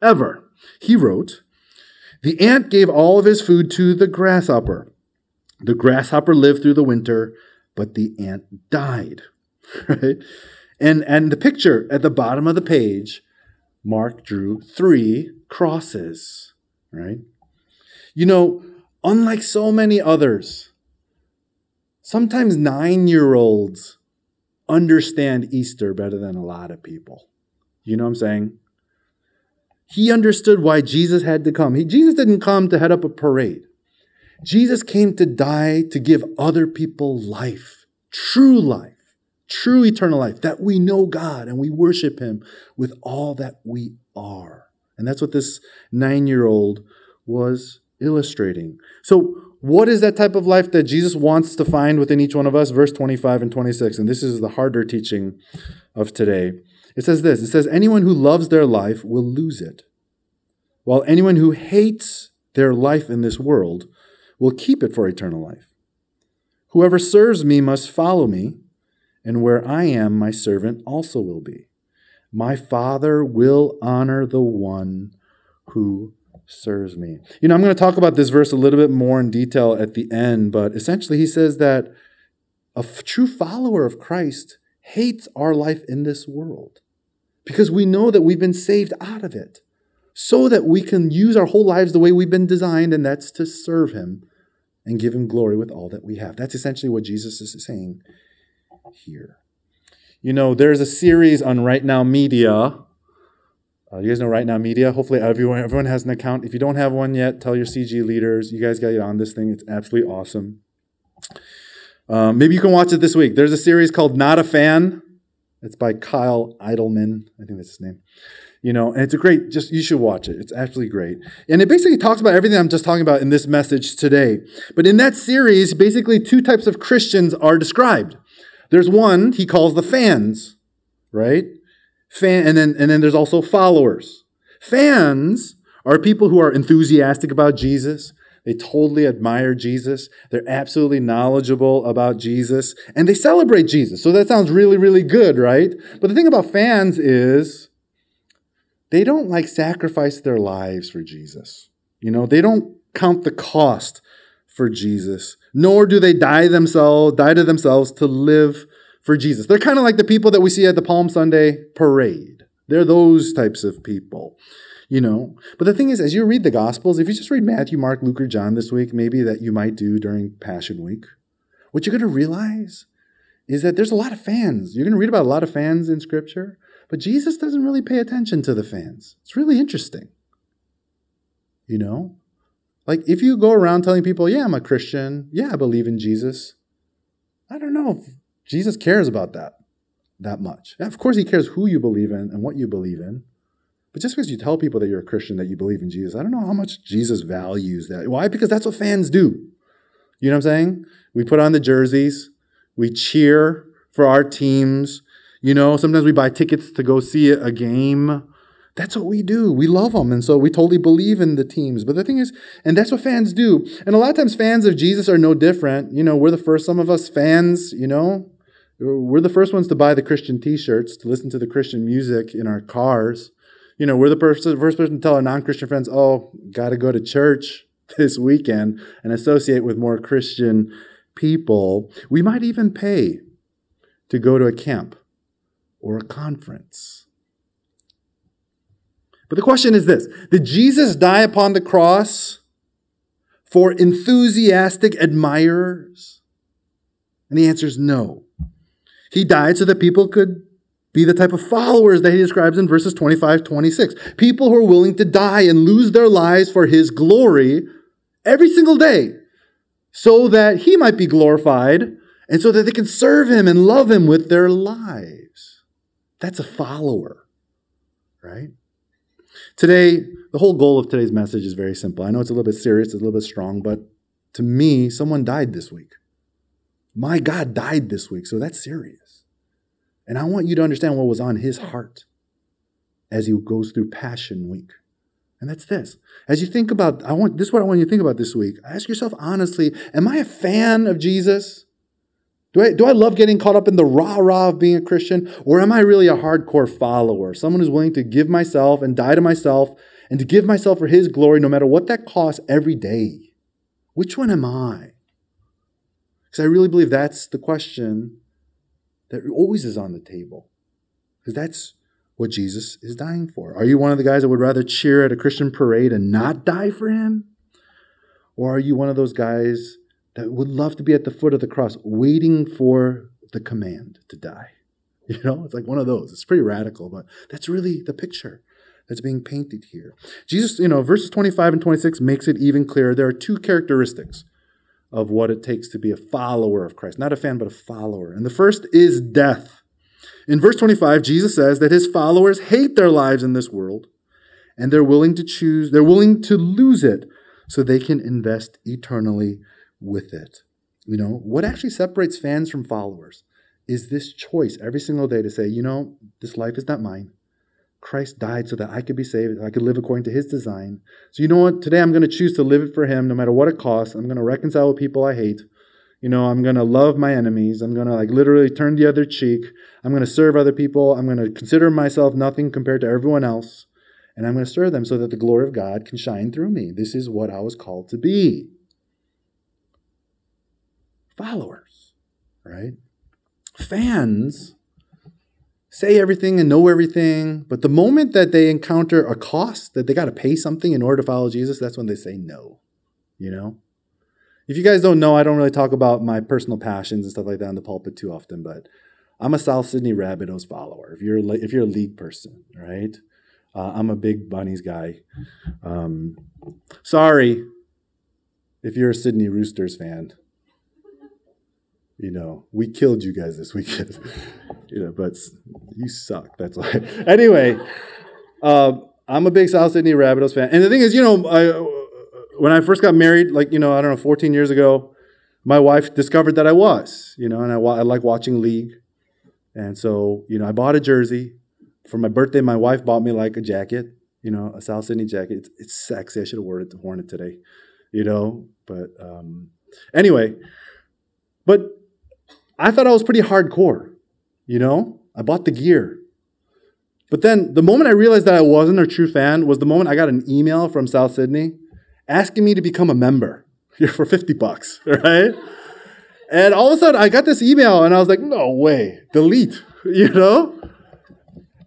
[0.01, 0.49] ever.
[0.81, 1.43] He wrote,
[2.23, 4.91] The ant gave all of his food to the grasshopper.
[5.59, 7.33] The grasshopper lived through the winter,
[7.75, 9.21] but the ant died.
[9.89, 10.15] Right?
[10.79, 13.21] And, and the picture at the bottom of the page,
[13.83, 16.53] Mark drew three crosses,
[16.91, 17.19] right?
[18.13, 18.63] You know,
[19.03, 20.71] unlike so many others,
[22.01, 23.97] sometimes nine year olds
[24.69, 27.27] understand Easter better than a lot of people.
[27.83, 28.59] You know what I'm saying?
[29.89, 31.75] He understood why Jesus had to come.
[31.75, 33.63] He, Jesus didn't come to head up a parade.
[34.43, 38.97] Jesus came to die to give other people life, true life
[39.47, 42.43] true eternal life, that we know God and we worship Him
[42.75, 44.65] with all that we are.
[44.97, 45.59] And that's what this
[45.91, 46.81] nine year old
[47.25, 48.77] was illustrating.
[49.03, 52.45] So, what is that type of life that Jesus wants to find within each one
[52.45, 52.69] of us?
[52.69, 53.97] Verse 25 and 26.
[53.97, 55.39] And this is the harder teaching
[55.95, 56.53] of today.
[56.95, 59.83] It says this It says, Anyone who loves their life will lose it,
[60.83, 63.85] while anyone who hates their life in this world
[64.39, 65.73] will keep it for eternal life.
[66.69, 68.55] Whoever serves me must follow me
[69.27, 71.67] and where I am, my servant also will be.
[72.31, 75.11] My Father will honor the one
[75.71, 76.13] who
[76.47, 77.19] serves me.
[77.41, 79.73] You know, I'm going to talk about this verse a little bit more in detail
[79.73, 81.93] at the end, but essentially he says that
[82.75, 86.79] a f- true follower of Christ hates our life in this world
[87.45, 89.59] because we know that we've been saved out of it
[90.13, 93.29] so that we can use our whole lives the way we've been designed, and that's
[93.31, 94.23] to serve him
[94.85, 96.37] and give him glory with all that we have.
[96.37, 98.01] That's essentially what Jesus is saying
[98.93, 99.37] here.
[100.21, 102.79] You know, there's a series on Right Now Media
[103.91, 104.91] uh, you guys know Right Now Media.
[104.91, 106.43] Hopefully, everyone everyone has an account.
[106.43, 108.51] If you don't have one yet, tell your CG leaders.
[108.51, 109.49] You guys got get on this thing.
[109.49, 110.59] It's absolutely awesome.
[112.09, 113.35] Um, maybe you can watch it this week.
[113.35, 115.01] There's a series called Not a Fan.
[115.61, 117.27] It's by Kyle Idleman.
[117.41, 117.99] I think that's his name.
[118.61, 119.51] You know, and it's a great.
[119.51, 120.35] Just you should watch it.
[120.37, 121.17] It's actually great.
[121.47, 124.39] And it basically talks about everything I'm just talking about in this message today.
[124.75, 128.17] But in that series, basically two types of Christians are described.
[128.69, 130.57] There's one he calls the fans,
[131.13, 131.45] right?
[132.09, 134.23] Fan, and then and then there's also followers.
[134.59, 138.13] Fans are people who are enthusiastic about Jesus.
[138.45, 140.07] They totally admire Jesus.
[140.31, 144.01] They're absolutely knowledgeable about Jesus and they celebrate Jesus.
[144.01, 145.73] So that sounds really, really good, right?
[145.99, 147.67] But the thing about fans is
[148.89, 151.67] they don't like sacrifice their lives for Jesus.
[151.99, 154.01] You know, they don't count the cost
[154.47, 158.65] for Jesus, nor do they die themselves, die to themselves to live
[159.07, 159.47] for Jesus.
[159.47, 162.43] They're kind of like the people that we see at the Palm Sunday parade.
[162.67, 164.37] They're those types of people,
[164.89, 165.37] you know.
[165.57, 168.03] But the thing is, as you read the Gospels, if you just read Matthew, Mark,
[168.03, 171.05] Luke, or John this week, maybe that you might do during Passion Week,
[171.71, 172.85] what you're going to realize
[173.47, 174.75] is that there's a lot of fans.
[174.75, 176.57] You're going to read about a lot of fans in Scripture,
[176.89, 179.15] but Jesus doesn't really pay attention to the fans.
[179.21, 180.09] It's really interesting,
[181.65, 182.17] you know.
[182.85, 185.29] Like if you go around telling people, "Yeah, I'm a Christian.
[185.31, 186.55] Yeah, I believe in Jesus,"
[187.49, 188.03] I don't know
[188.47, 189.53] Jesus cares about that
[190.19, 190.75] that much.
[190.79, 193.23] And of course, he cares who you believe in and what you believe in.
[193.93, 196.15] But just because you tell people that you're a Christian, that you believe in Jesus,
[196.15, 198.09] I don't know how much Jesus values that.
[198.09, 198.27] Why?
[198.27, 199.49] Because that's what fans do.
[200.19, 200.85] You know what I'm saying?
[201.13, 202.29] We put on the jerseys,
[202.75, 205.01] we cheer for our teams.
[205.41, 208.27] You know, sometimes we buy tickets to go see a game.
[208.75, 209.51] That's what we do.
[209.51, 210.11] We love them.
[210.11, 211.83] And so we totally believe in the teams.
[211.83, 212.31] But the thing is,
[212.65, 213.65] and that's what fans do.
[213.85, 215.91] And a lot of times fans of Jesus are no different.
[215.93, 218.29] You know, we're the first, some of us fans, you know,
[218.79, 222.35] we're the first ones to buy the Christian T-shirts, to listen to the Christian music
[222.35, 223.31] in our cars.
[223.77, 226.77] You know, we're the first, first person to tell our non-Christian friends, "Oh, got to
[226.77, 227.65] go to church
[227.97, 230.71] this weekend and associate with more Christian
[231.15, 233.21] people." We might even pay
[234.09, 234.95] to go to a camp
[235.79, 237.07] or a conference.
[239.29, 242.39] But the question is this Did Jesus die upon the cross
[243.43, 246.21] for enthusiastic admirers?
[247.29, 248.26] And the answer is no.
[249.11, 250.43] He died so that people could
[250.93, 253.95] be the type of followers that he describes in verses 25 26.
[254.17, 257.61] People who are willing to die and lose their lives for his glory
[258.25, 259.13] every single day
[259.91, 261.97] so that he might be glorified
[262.29, 265.63] and so that they can serve him and love him with their lives.
[266.19, 267.27] That's a follower,
[268.23, 268.49] right?
[269.55, 272.05] Today, the whole goal of today's message is very simple.
[272.05, 273.79] I know it's a little bit serious, it's a little bit strong, but
[274.33, 275.93] to me, someone died this week.
[276.99, 279.23] My God died this week, so that's serious.
[280.07, 282.05] And I want you to understand what was on his heart
[283.11, 284.71] as he goes through Passion Week.
[285.39, 285.97] And that's this.
[286.27, 288.17] As you think about, I want this is what I want you to think about
[288.17, 288.55] this week.
[288.67, 291.65] Ask yourself honestly, am I a fan of Jesus?
[292.53, 295.31] Do I, do I love getting caught up in the rah-rah of being a Christian?
[295.45, 297.35] Or am I really a hardcore follower?
[297.35, 299.69] Someone who's willing to give myself and die to myself
[300.09, 303.33] and to give myself for his glory no matter what that costs every day?
[303.93, 304.93] Which one am I?
[306.37, 308.19] Because I really believe that's the question
[309.09, 310.51] that always is on the table.
[311.19, 311.73] Because that's
[312.15, 313.55] what Jesus is dying for.
[313.55, 316.11] Are you one of the guys that would rather cheer at a Christian parade and
[316.11, 317.25] not die for him?
[318.35, 319.77] Or are you one of those guys
[320.15, 323.99] that would love to be at the foot of the cross waiting for the command
[324.09, 324.49] to die?
[325.09, 326.11] You know, it's like one of those.
[326.11, 328.43] It's pretty radical, but that's really the picture
[328.89, 329.95] that's being painted here.
[330.27, 332.93] Jesus, you know, verses 25 and 26 makes it even clearer.
[332.93, 334.25] There are two characteristics
[334.91, 336.97] of what it takes to be a follower of Christ.
[336.97, 338.11] Not a fan, but a follower.
[338.11, 339.61] And the first is death.
[340.27, 343.87] In verse 25, Jesus says that his followers hate their lives in this world
[344.57, 347.05] and they're willing to choose, they're willing to lose it
[347.47, 349.39] so they can invest eternally
[349.79, 350.39] with it.
[350.85, 353.23] You know, what actually separates fans from followers
[353.67, 357.11] is this choice every single day to say, you know, this life is not mine.
[357.89, 360.81] Christ died so that I could be saved, I could live according to his design.
[361.13, 361.61] So, you know what?
[361.61, 363.95] Today I'm going to choose to live it for him no matter what it costs.
[363.95, 365.39] I'm going to reconcile with people I hate,
[366.01, 367.61] You know, I'm going to love my enemies.
[367.61, 369.45] I'm going to like literally turn the other cheek.
[369.85, 370.95] I'm going to serve other people.
[370.97, 373.67] I'm going to consider myself nothing compared to everyone else.
[374.17, 376.49] And I'm going to serve them so that the glory of God can shine through
[376.49, 376.73] me.
[376.75, 378.49] This is what I was called to be.
[381.15, 381.93] Followers,
[382.43, 382.73] right?
[383.57, 384.56] Fans
[385.77, 389.93] say everything and know everything, but the moment that they encounter a cost that they
[389.93, 392.57] got to pay something in order to follow Jesus, that's when they say no.
[393.19, 393.57] You know?
[394.47, 397.27] If you guys don't know, I don't really talk about my personal passions and stuff
[397.27, 398.67] like that in the pulpit too often, but
[399.19, 400.93] I'm a South Sydney Rabbitohs follower.
[400.93, 402.97] If you're if you're a league person, right?
[403.53, 405.01] Uh, I'm a big bunnies guy.
[405.61, 406.17] Um,
[406.81, 407.45] sorry
[408.63, 410.13] if you're a Sydney Roosters fan
[411.97, 413.99] you know, we killed you guys this weekend.
[414.69, 415.13] you know, but
[415.75, 416.37] you suck.
[416.37, 416.71] That's why.
[417.07, 417.57] anyway,
[418.43, 418.73] uh,
[419.07, 420.49] I'm a big South Sydney Rabbitohs fan.
[420.51, 423.73] And the thing is, you know, I, when I first got married, like, you know,
[423.73, 424.95] I don't know, 14 years ago,
[425.43, 428.73] my wife discovered that I was, you know, and I, I like watching league.
[429.55, 431.33] And so, you know, I bought a jersey.
[431.89, 433.87] For my birthday, my wife bought me like a jacket,
[434.21, 435.37] you know, a South Sydney jacket.
[435.37, 436.21] It's, it's sexy.
[436.21, 437.37] I should have worn it, worn it today,
[437.93, 438.45] you know.
[438.65, 439.51] But um,
[439.95, 440.35] anyway,
[441.45, 441.77] but
[442.57, 443.93] I thought I was pretty hardcore,
[444.45, 444.99] you know?
[445.15, 445.99] I bought the gear.
[447.09, 449.89] But then the moment I realized that I wasn't a true fan was the moment
[449.89, 451.53] I got an email from South Sydney
[452.07, 453.45] asking me to become a member
[453.93, 455.33] for 50 bucks, right?
[456.31, 458.99] And all of a sudden I got this email and I was like, no way,
[459.13, 460.53] delete, you know?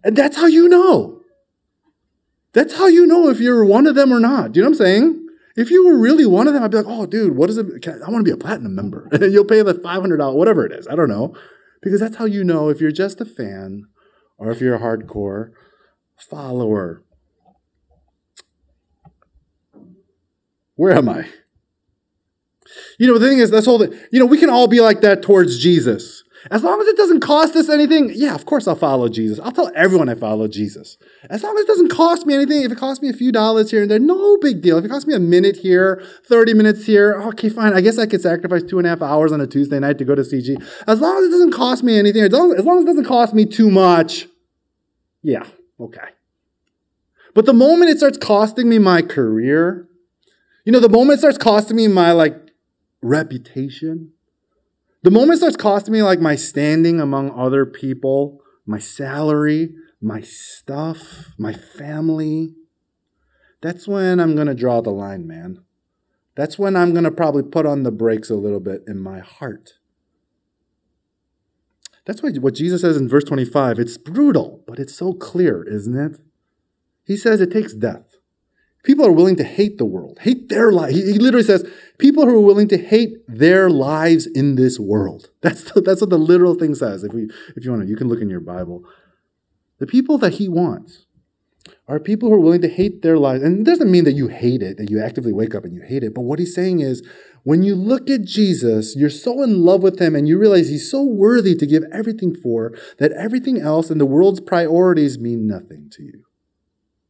[0.03, 1.21] And that's how you know.
[2.53, 4.51] That's how you know if you're one of them or not.
[4.51, 5.20] Do you know what I'm saying?
[5.55, 7.87] If you were really one of them, I'd be like, oh, dude, what is it?
[7.87, 9.09] I, I want to be a platinum member.
[9.11, 10.87] And you'll pay the $500, whatever it is.
[10.87, 11.35] I don't know.
[11.81, 13.87] Because that's how you know if you're just a fan
[14.37, 15.51] or if you're a hardcore
[16.17, 17.03] follower.
[20.75, 21.27] Where am I?
[22.97, 23.93] You know, the thing is, that's whole thing.
[24.11, 26.20] You know, we can all be like that towards Jesus.
[26.49, 29.39] As long as it doesn't cost us anything, yeah, of course I'll follow Jesus.
[29.39, 30.97] I'll tell everyone I follow Jesus.
[31.29, 33.69] As long as it doesn't cost me anything, if it costs me a few dollars
[33.69, 34.77] here and there, no big deal.
[34.79, 37.73] If it costs me a minute here, 30 minutes here, okay, fine.
[37.73, 40.05] I guess I could sacrifice two and a half hours on a Tuesday night to
[40.05, 40.61] go to CG.
[40.87, 43.45] As long as it doesn't cost me anything, as long as, it doesn't cost me
[43.45, 44.27] too much,
[45.21, 45.45] yeah,
[45.79, 46.09] okay.
[47.35, 49.87] But the moment it starts costing me my career,
[50.65, 52.35] you know, the moment it starts costing me my like
[53.01, 54.13] reputation,
[55.03, 61.33] the moment starts costing me like my standing among other people, my salary, my stuff,
[61.37, 62.55] my family,
[63.61, 65.63] that's when I'm going to draw the line, man.
[66.35, 69.19] That's when I'm going to probably put on the brakes a little bit in my
[69.19, 69.73] heart.
[72.05, 75.97] That's why what Jesus says in verse 25, it's brutal, but it's so clear, isn't
[75.97, 76.19] it?
[77.05, 78.10] He says it takes death.
[78.83, 80.91] People are willing to hate the world, hate their life.
[80.91, 85.29] He, he, literally says, people who are willing to hate their lives in this world.
[85.41, 87.03] That's, the, that's what the literal thing says.
[87.03, 88.83] If, we, if you want to, you can look in your Bible.
[89.79, 91.07] The people that he wants
[91.87, 93.43] are people who are willing to hate their lives.
[93.43, 95.81] And it doesn't mean that you hate it, that you actively wake up and you
[95.81, 96.13] hate it.
[96.13, 97.05] But what he's saying is,
[97.43, 100.89] when you look at Jesus, you're so in love with him and you realize he's
[100.89, 105.89] so worthy to give everything for that everything else and the world's priorities mean nothing
[105.93, 106.23] to you.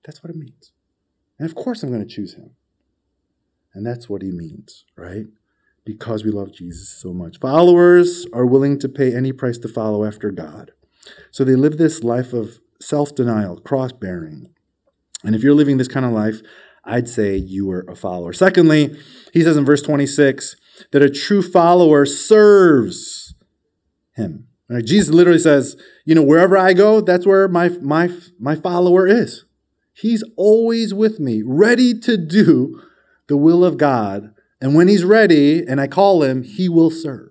[0.06, 0.72] That's what it means.
[1.41, 2.51] And of course, I'm going to choose him.
[3.73, 5.25] And that's what he means, right?
[5.84, 7.39] Because we love Jesus so much.
[7.39, 10.71] Followers are willing to pay any price to follow after God.
[11.32, 14.54] So they live this life of self denial, cross bearing.
[15.23, 16.41] And if you're living this kind of life,
[16.86, 18.34] I'd say you are a follower.
[18.34, 18.95] Secondly,
[19.34, 20.56] he says in verse 26
[20.91, 23.34] that a true follower serves
[24.13, 24.47] him.
[24.69, 24.86] Right?
[24.86, 25.75] Jesus literally says,
[26.06, 29.43] you know, wherever I go, that's where my, my, my follower is.
[30.02, 32.82] He's always with me, ready to do
[33.28, 34.34] the will of God.
[34.60, 37.30] And when he's ready and I call him, he will serve.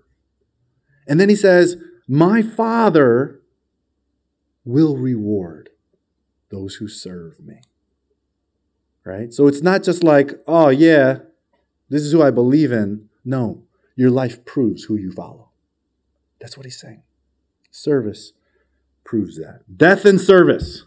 [1.09, 3.41] And then he says, My Father
[4.65, 5.71] will reward
[6.51, 7.61] those who serve me.
[9.05, 9.35] Right?
[9.35, 11.19] So it's not just like, oh, yeah,
[11.89, 13.09] this is who I believe in.
[13.25, 13.65] No,
[13.97, 15.49] your life proves who you follow.
[16.41, 17.03] That's what he's saying.
[17.73, 18.33] Service
[19.03, 19.63] proves that.
[19.77, 20.85] Death and service.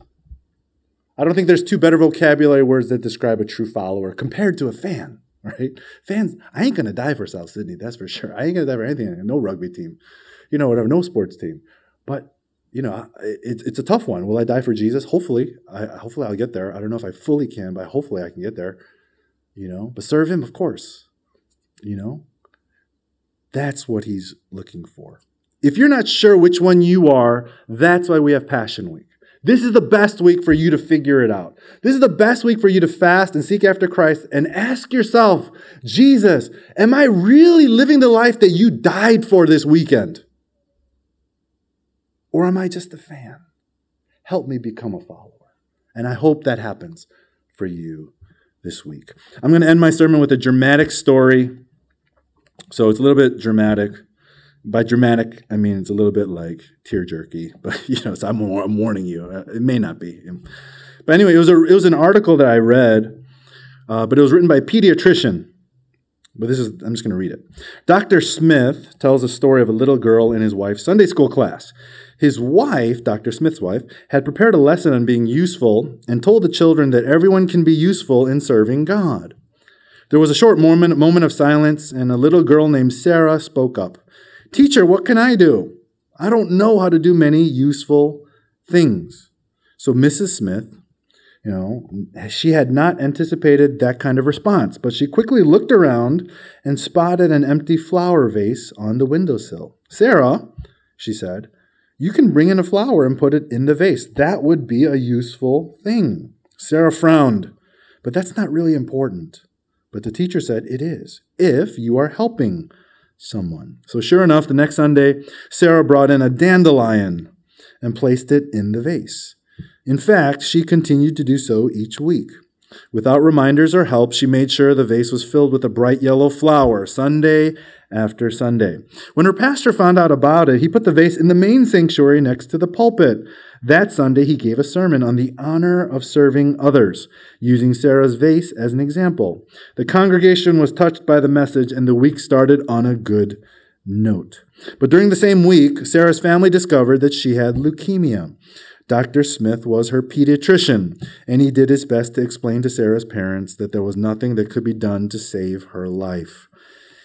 [1.17, 4.67] I don't think there's two better vocabulary words that describe a true follower compared to
[4.67, 5.71] a fan, right?
[6.07, 8.35] Fans, I ain't gonna die for South Sydney, that's for sure.
[8.37, 9.97] I ain't gonna die for anything, no rugby team,
[10.49, 11.61] you know, whatever, no sports team.
[12.05, 12.35] But
[12.73, 14.25] you know, it's it's a tough one.
[14.25, 15.05] Will I die for Jesus?
[15.05, 16.75] Hopefully, I, hopefully I'll get there.
[16.75, 18.79] I don't know if I fully can, but hopefully I can get there.
[19.53, 21.07] You know, but serve Him, of course.
[21.83, 22.25] You know,
[23.51, 25.21] that's what He's looking for.
[25.61, 29.05] If you're not sure which one you are, that's why we have Passion Week.
[29.43, 31.57] This is the best week for you to figure it out.
[31.81, 34.93] This is the best week for you to fast and seek after Christ and ask
[34.93, 35.49] yourself,
[35.83, 40.23] Jesus, am I really living the life that you died for this weekend?
[42.31, 43.41] Or am I just a fan?
[44.23, 45.31] Help me become a follower.
[45.93, 47.05] And I hope that happens
[47.53, 48.13] for you
[48.63, 49.11] this week.
[49.43, 51.59] I'm going to end my sermon with a dramatic story.
[52.71, 53.91] So it's a little bit dramatic.
[54.65, 58.41] By dramatic, I mean it's a little bit like tear jerky, but you know, I'm,
[58.41, 59.25] I'm warning you.
[59.25, 60.21] Uh, it may not be.
[61.05, 63.23] But anyway, it was a it was an article that I read,
[63.89, 65.49] uh, but it was written by a pediatrician.
[66.35, 67.41] But this is I'm just going to read it.
[67.85, 68.19] Dr.
[68.19, 71.73] Smith tells a story of a little girl in his wife's Sunday school class.
[72.19, 73.31] His wife, Dr.
[73.31, 77.47] Smith's wife, had prepared a lesson on being useful and told the children that everyone
[77.47, 79.35] can be useful in serving God.
[80.09, 83.77] There was a short moment, moment of silence, and a little girl named Sarah spoke
[83.77, 83.97] up.
[84.53, 85.77] Teacher, what can I do?
[86.19, 88.23] I don't know how to do many useful
[88.69, 89.31] things.
[89.77, 90.37] So Mrs.
[90.37, 90.71] Smith,
[91.43, 91.89] you know,
[92.29, 96.31] she had not anticipated that kind of response, but she quickly looked around
[96.63, 99.75] and spotted an empty flower vase on the windowsill.
[99.89, 100.47] Sarah,
[100.95, 101.47] she said,
[101.97, 104.07] you can bring in a flower and put it in the vase.
[104.07, 106.33] That would be a useful thing.
[106.59, 107.53] Sarah frowned,
[108.03, 109.41] but that's not really important.
[109.91, 112.69] But the teacher said it is, if you are helping
[113.23, 113.77] someone.
[113.87, 117.29] So, sure enough, the next Sunday, Sarah brought in a dandelion
[117.81, 119.35] and placed it in the vase.
[119.85, 122.31] In fact, she continued to do so each week.
[122.91, 126.29] Without reminders or help, she made sure the vase was filled with a bright yellow
[126.29, 127.53] flower Sunday
[127.91, 128.79] after Sunday.
[129.13, 132.21] When her pastor found out about it, he put the vase in the main sanctuary
[132.21, 133.19] next to the pulpit.
[133.65, 137.07] That Sunday, he gave a sermon on the honor of serving others,
[137.39, 139.45] using Sarah's vase as an example.
[139.77, 143.41] The congregation was touched by the message, and the week started on a good
[143.85, 144.43] note.
[144.81, 148.35] But during the same week, Sarah's family discovered that she had leukemia.
[148.89, 149.23] Dr.
[149.23, 153.71] Smith was her pediatrician, and he did his best to explain to Sarah's parents that
[153.71, 156.49] there was nothing that could be done to save her life.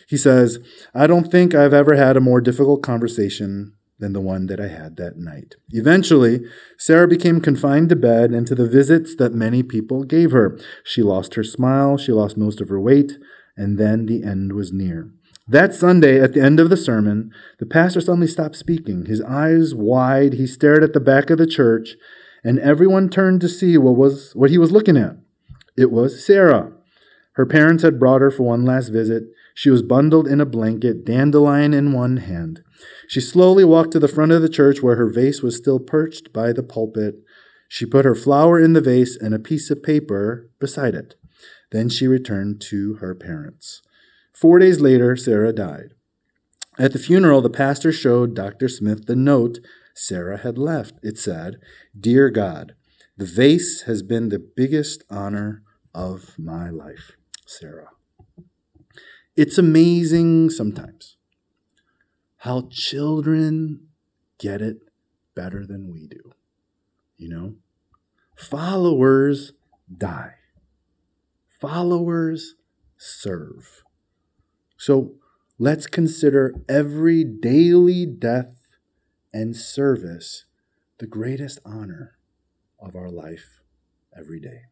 [0.09, 0.59] He says,
[0.93, 4.69] I don't think I've ever had a more difficult conversation than the one that I
[4.69, 5.57] had that night.
[5.71, 6.41] Eventually,
[6.79, 10.59] Sarah became confined to bed and to the visits that many people gave her.
[10.85, 13.19] She lost her smile, she lost most of her weight,
[13.57, 15.11] and then the end was near.
[15.49, 19.07] That Sunday, at the end of the sermon, the pastor suddenly stopped speaking.
[19.07, 21.97] His eyes wide, he stared at the back of the church,
[22.45, 25.17] and everyone turned to see what was what he was looking at.
[25.77, 26.73] It was Sarah.
[27.33, 29.25] Her parents had brought her for one last visit.
[29.55, 32.63] She was bundled in a blanket, dandelion in one hand.
[33.09, 36.33] She slowly walked to the front of the church where her vase was still perched
[36.33, 37.17] by the pulpit.
[37.69, 41.15] She put her flower in the vase and a piece of paper beside it.
[41.71, 43.83] Then she returned to her parents.
[44.33, 45.95] Four days later, Sarah died.
[46.79, 48.69] At the funeral, the pastor showed Dr.
[48.69, 49.59] Smith the note
[49.95, 50.95] Sarah had left.
[51.03, 51.57] It said,
[51.99, 52.75] Dear God,
[53.17, 55.63] the vase has been the biggest honor
[55.93, 57.91] of my life, Sarah.
[59.37, 61.18] It's amazing sometimes
[62.39, 63.89] how children
[64.39, 64.79] get it
[65.35, 66.33] better than we do.
[67.17, 67.55] You know?
[68.37, 69.53] Followers
[69.97, 70.35] die,
[71.49, 72.55] followers
[72.97, 73.83] serve.
[74.77, 75.15] So
[75.59, 78.77] let's consider every daily death
[79.33, 80.45] and service
[80.99, 82.17] the greatest honor
[82.81, 83.61] of our life
[84.17, 84.63] every day.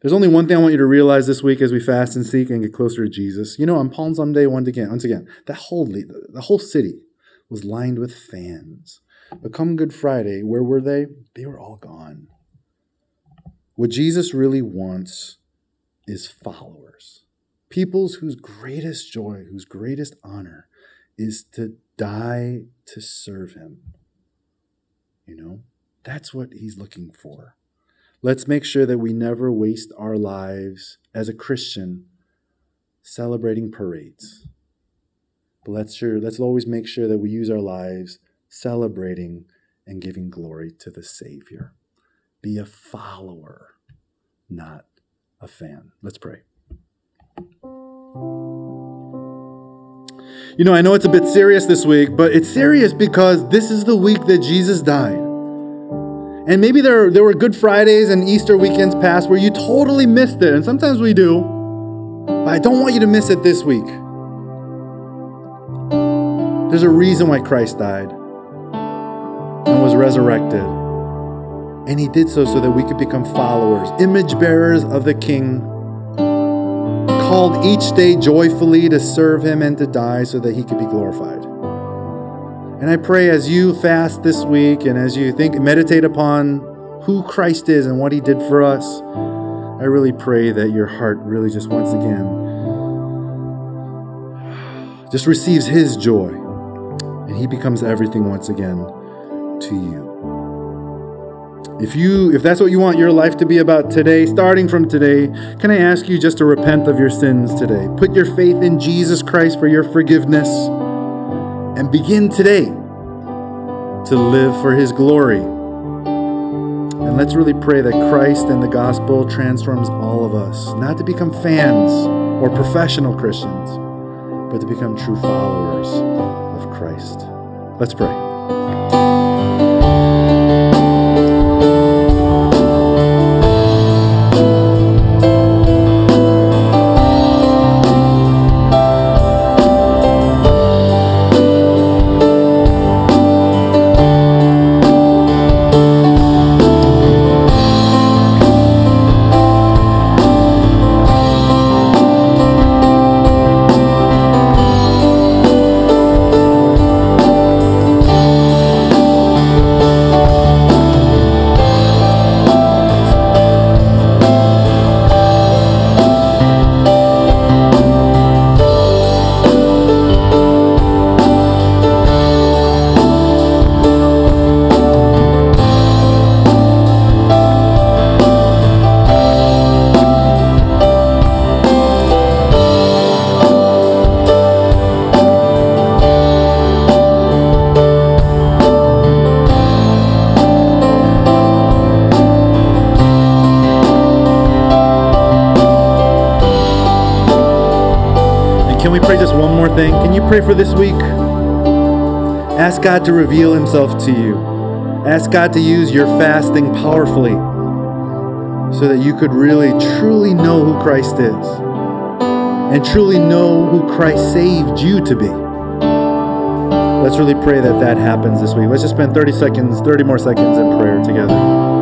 [0.00, 2.26] There's only one thing I want you to realize this week as we fast and
[2.26, 3.58] seek and get closer to Jesus.
[3.58, 7.00] You know, on Palm Sunday, once again, once again, the whole the whole city
[7.48, 9.00] was lined with fans.
[9.42, 11.06] But come Good Friday, where were they?
[11.34, 12.28] They were all gone.
[13.74, 15.38] What Jesus really wants
[16.06, 17.24] is followers.
[17.68, 20.68] Peoples whose greatest joy, whose greatest honor
[21.18, 23.94] is to die to serve him.
[25.26, 25.60] You know,
[26.04, 27.55] that's what he's looking for.
[28.26, 32.06] Let's make sure that we never waste our lives as a Christian
[33.00, 34.48] celebrating parades.
[35.64, 39.44] But let's sure let's always make sure that we use our lives celebrating
[39.86, 41.74] and giving glory to the Savior.
[42.42, 43.74] Be a follower,
[44.50, 44.86] not
[45.40, 45.92] a fan.
[46.02, 46.40] Let's pray.
[50.58, 53.70] You know, I know it's a bit serious this week, but it's serious because this
[53.70, 55.25] is the week that Jesus died.
[56.48, 60.42] And maybe there, there were Good Fridays and Easter weekends past where you totally missed
[60.42, 60.54] it.
[60.54, 61.40] And sometimes we do.
[62.26, 63.86] But I don't want you to miss it this week.
[66.70, 70.62] There's a reason why Christ died and was resurrected.
[71.88, 75.62] And he did so so that we could become followers, image bearers of the King,
[76.16, 80.86] called each day joyfully to serve him and to die so that he could be
[80.86, 81.55] glorified.
[82.80, 86.58] And I pray as you fast this week and as you think, meditate upon
[87.04, 89.00] who Christ is and what he did for us,
[89.80, 92.44] I really pray that your heart really just once again
[95.10, 98.76] just receives his joy and he becomes everything once again
[99.60, 100.06] to you.
[101.80, 104.86] If you if that's what you want your life to be about today, starting from
[104.86, 105.28] today,
[105.60, 107.88] can I ask you just to repent of your sins today?
[107.96, 110.48] Put your faith in Jesus Christ for your forgiveness
[111.76, 115.40] and begin today to live for his glory.
[115.40, 121.04] And let's really pray that Christ and the gospel transforms all of us, not to
[121.04, 121.92] become fans
[122.42, 123.70] or professional Christians,
[124.50, 125.88] but to become true followers
[126.60, 127.26] of Christ.
[127.78, 128.35] Let's pray.
[202.76, 204.36] Ask God to reveal Himself to you.
[205.06, 207.32] Ask God to use your fasting powerfully
[208.78, 211.46] so that you could really, truly know who Christ is
[212.76, 215.24] and truly know who Christ saved you to be.
[217.02, 218.68] Let's really pray that that happens this week.
[218.68, 221.75] Let's just spend 30 seconds, 30 more seconds in prayer together.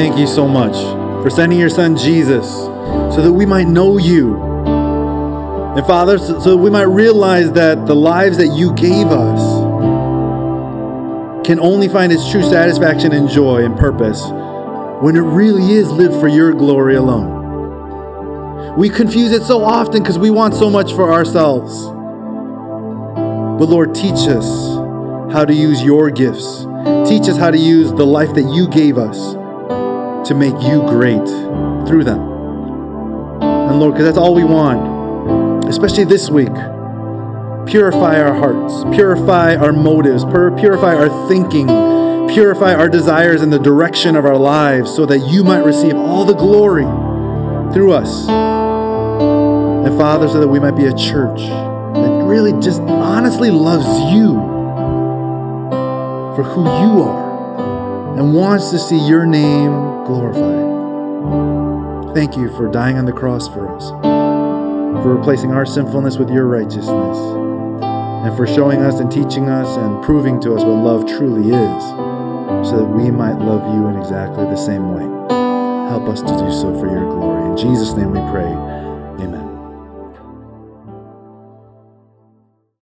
[0.00, 0.72] Thank you so much
[1.22, 2.46] for sending your son Jesus
[3.14, 4.34] so that we might know you.
[5.76, 9.42] And Father, so that we might realize that the lives that you gave us
[11.46, 14.22] can only find its true satisfaction and joy and purpose
[15.02, 18.78] when it really is lived for your glory alone.
[18.78, 21.84] We confuse it so often because we want so much for ourselves.
[23.58, 24.46] But Lord, teach us
[25.30, 26.64] how to use your gifts.
[27.06, 29.36] Teach us how to use the life that you gave us
[30.26, 31.26] to make you great
[31.88, 32.20] through them.
[33.40, 36.54] And Lord, because that's all we want, especially this week.
[37.66, 41.66] Purify our hearts, purify our motives, purify our thinking,
[42.28, 46.24] purify our desires and the direction of our lives so that you might receive all
[46.24, 46.84] the glory
[47.72, 48.28] through us.
[48.28, 54.34] And Father, so that we might be a church that really just honestly loves you
[56.34, 57.19] for who you are
[58.16, 59.70] and wants to see your name
[60.04, 60.68] glorified.
[62.14, 63.90] Thank you for dying on the cross for us,
[65.02, 67.18] for replacing our sinfulness with your righteousness,
[67.80, 71.82] and for showing us and teaching us and proving to us what love truly is,
[72.68, 75.04] so that we might love you in exactly the same way.
[75.88, 77.50] Help us to do so for your glory.
[77.50, 78.69] In Jesus' name we pray.